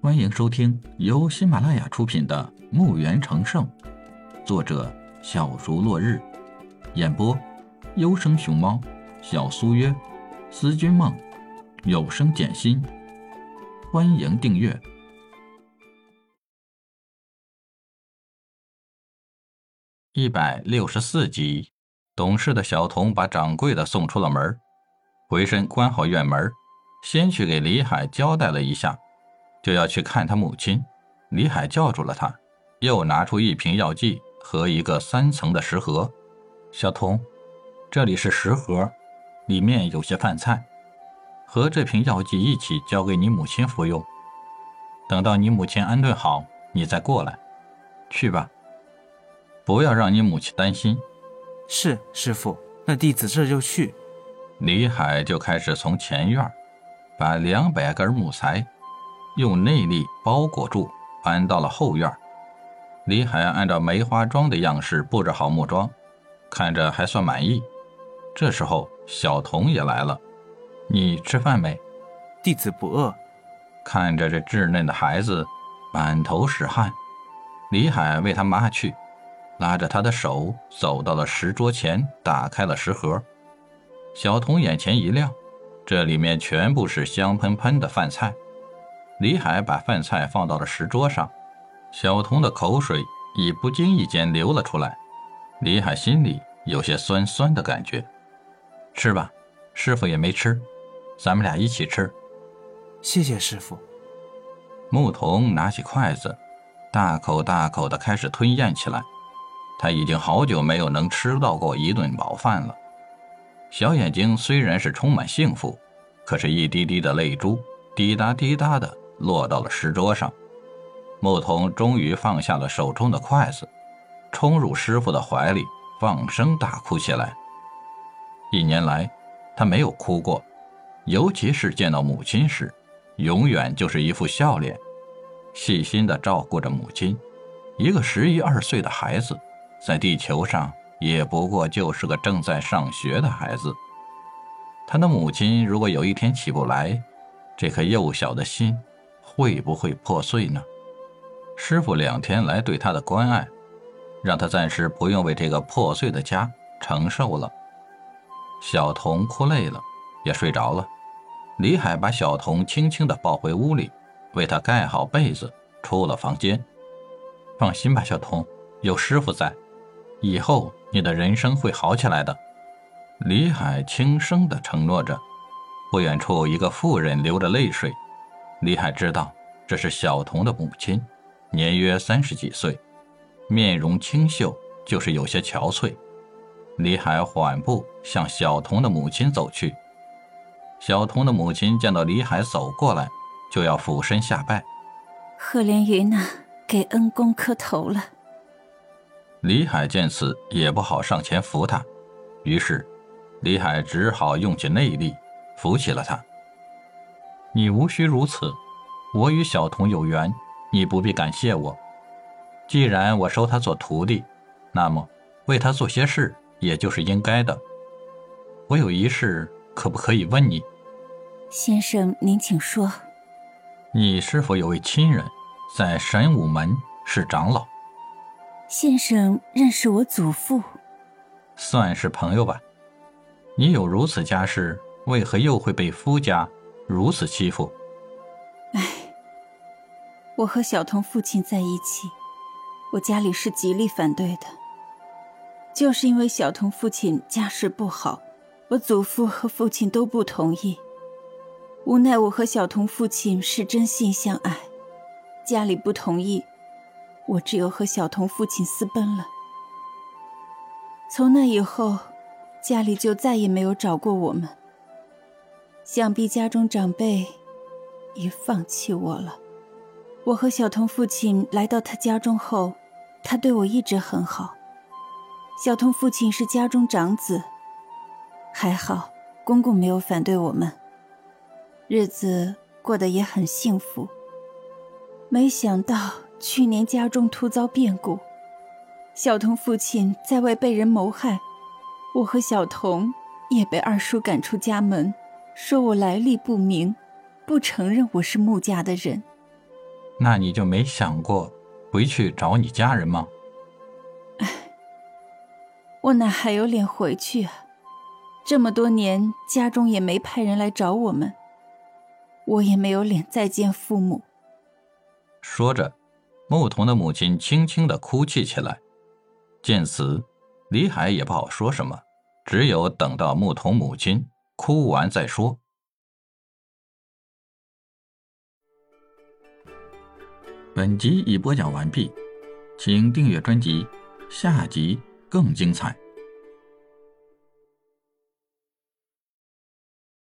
[0.00, 3.64] 欢迎收听由喜马拉雅出品的《墓园成圣》，
[4.46, 4.94] 作者
[5.24, 6.22] 小竹落日，
[6.94, 7.36] 演播
[7.96, 8.80] 优生熊猫、
[9.20, 9.92] 小苏约、
[10.52, 11.12] 思君梦、
[11.82, 12.80] 有声简心。
[13.92, 14.80] 欢迎订阅
[20.12, 21.72] 一百六十四集。
[22.14, 24.56] 懂事的小童把掌柜的送出了门，
[25.28, 26.48] 回身关好院门，
[27.02, 28.96] 先去给李海交代了一下，
[29.62, 30.84] 就要去看他母亲。
[31.30, 32.34] 李海叫住了他，
[32.80, 36.10] 又拿出一瓶药剂和一个三层的食盒。
[36.72, 37.20] 小童，
[37.90, 38.90] 这里是食盒，
[39.46, 40.64] 里面有些饭菜，
[41.46, 44.02] 和这瓶药剂一起交给你母亲服用。
[45.08, 47.38] 等到你母亲安顿好，你再过来。
[48.10, 48.48] 去吧，
[49.64, 50.98] 不要让你母亲担心。
[51.68, 52.56] 是师傅，
[52.86, 53.94] 那弟子这就去。
[54.60, 56.50] 李海就开始从前院
[57.18, 58.66] 把两百根木材
[59.38, 60.90] 用内力包裹住，
[61.22, 62.12] 搬到了后院。
[63.04, 65.88] 李海按照梅花桩的样式布置好木桩，
[66.50, 67.62] 看着还算满意。
[68.34, 70.18] 这时候，小童也来了。
[70.88, 71.78] 你吃饭没？
[72.42, 73.14] 弟子不饿。
[73.84, 75.46] 看着这稚嫩的孩子，
[75.94, 76.92] 满头是汗，
[77.70, 78.92] 李海为他抹去。
[79.60, 83.22] 拉着他的手走到了石桌前，打开了食盒。
[84.16, 85.30] 小童眼前一亮，
[85.86, 88.34] 这里面全部是香喷喷的饭菜。
[89.20, 91.28] 李海把饭菜放到了石桌上，
[91.92, 93.02] 小童的口水
[93.36, 94.96] 已不经意间流了出来。
[95.60, 98.04] 李海心里有些酸酸的感觉。
[98.94, 99.30] 吃吧，
[99.74, 100.60] 师傅也没吃，
[101.18, 102.12] 咱们俩一起吃。
[103.02, 103.78] 谢谢师傅。
[104.90, 106.36] 牧童拿起筷子，
[106.92, 109.02] 大口大口的开始吞咽起来。
[109.80, 112.74] 他已经好久没有能吃到过一顿饱饭了，
[113.70, 115.78] 小眼睛虽然是充满幸福，
[116.24, 117.58] 可是，一滴滴的泪珠
[117.94, 120.32] 滴答滴答的落到了石桌上。
[121.20, 123.68] 牧童终于放下了手中的筷子，
[124.30, 125.62] 冲入师傅的怀里，
[126.00, 127.34] 放声大哭起来。
[128.52, 129.10] 一年来，
[129.56, 130.42] 他没有哭过，
[131.04, 132.72] 尤其是见到母亲时，
[133.16, 134.78] 永远就是一副笑脸，
[135.54, 137.18] 细心的照顾着母亲，
[137.78, 139.38] 一个十一二岁的孩子。
[139.84, 143.72] 在地球上，也不过就是个正在上学的孩子。
[144.86, 147.00] 他的母亲如果有一天起不来，
[147.56, 148.76] 这颗幼小的心
[149.38, 150.60] 会不会破碎呢？
[151.56, 153.46] 师傅两天来对他的关爱，
[154.24, 156.50] 让他暂时不用为这个破碎的家
[156.80, 157.48] 承受了。
[158.60, 159.80] 小童哭累了，
[160.24, 160.84] 也睡着了。
[161.58, 163.92] 李海把小童轻轻地抱回屋里，
[164.34, 165.48] 为他盖好被子，
[165.84, 166.60] 出了房间。
[167.60, 168.44] 放心吧，小童，
[168.80, 169.54] 有师傅在。
[170.20, 172.36] 以后你的人生会好起来的，
[173.20, 175.16] 李海轻声地承诺着。
[175.92, 177.92] 不远处，一个妇人流着泪水。
[178.60, 179.32] 李海知道
[179.66, 181.00] 这是小童的母亲，
[181.52, 182.78] 年约三十几岁，
[183.48, 185.94] 面容清秀，就是有些憔悴。
[186.78, 189.74] 李海缓步向小童的母亲走去。
[190.80, 193.08] 小童的母亲见到李海走过来，
[193.52, 194.64] 就要俯身下拜。
[195.38, 196.24] 贺连云呐，
[196.66, 198.02] 给恩公磕头了。
[199.40, 201.84] 李海见此也不好上前扶他，
[202.42, 202.84] 于是
[203.42, 205.14] 李海只好用起内力
[205.56, 206.20] 扶起了他。
[207.58, 208.54] 你无需如此，
[209.12, 210.32] 我与小童有缘，
[210.70, 211.76] 你不必感谢我。
[212.68, 214.22] 既然我收他做徒弟，
[214.70, 215.04] 那么
[215.46, 217.60] 为他做些事也就是应该的。
[218.68, 220.62] 我有一事，可不可以问你？
[221.50, 222.92] 先生，您请说。
[223.92, 225.24] 你是否有位亲人，
[225.76, 226.70] 在神武门
[227.04, 227.66] 是长老？
[228.68, 230.62] 先生认识我祖父，
[231.56, 232.60] 算是朋友吧。
[233.56, 236.48] 你有如此家世，为何又会被夫家
[236.88, 237.70] 如此欺负？
[238.72, 238.82] 唉，
[240.36, 242.08] 我和小童父亲在一起，
[242.94, 244.46] 我家里是极力反对的。
[245.74, 248.22] 就是因为小童父亲家世不好，
[248.68, 250.78] 我祖父和父亲都不同意。
[251.84, 254.56] 无奈我和小童父亲是真心相爱，
[255.46, 256.42] 家里不同意。
[257.26, 259.26] 我只有和小童父亲私奔了。
[261.10, 261.98] 从那以后，
[262.62, 264.48] 家里就再也没有找过我们。
[265.90, 267.26] 想必家中长辈
[268.12, 269.38] 已放弃我了。
[270.24, 272.74] 我和小童父亲来到他家中后，
[273.24, 274.54] 他对我一直很好。
[275.64, 277.42] 小童父亲是家中长子，
[278.52, 279.08] 还好
[279.44, 280.70] 公公没有反对我们，
[281.86, 284.06] 日子过得也很幸福。
[285.30, 285.96] 没想到。
[286.40, 288.16] 去年家中突遭变故，
[289.12, 291.40] 小童父亲在外被人谋害，
[292.14, 293.12] 我和小童
[293.50, 295.12] 也被二叔赶出家门，
[295.60, 296.94] 说我来历不明，
[297.44, 299.24] 不承认我是穆家的人。
[300.20, 301.52] 那你就没想过
[301.90, 303.26] 回去找你家人吗？
[306.00, 307.52] 我哪还有脸回去啊？
[308.46, 311.34] 这么多年，家中也没派人来找我们，
[312.46, 314.22] 我也没有脸再见父母。
[315.42, 315.92] 说着，
[316.48, 318.78] 牧童的母亲轻轻的哭泣起来。
[319.60, 320.22] 见此，
[320.70, 321.98] 李海也不好说什么，
[322.44, 324.24] 只有等到牧童母亲
[324.58, 325.56] 哭完再说。
[330.74, 332.10] 本集已播讲完毕，
[332.76, 333.86] 请订阅专辑，
[334.28, 335.96] 下集更精彩。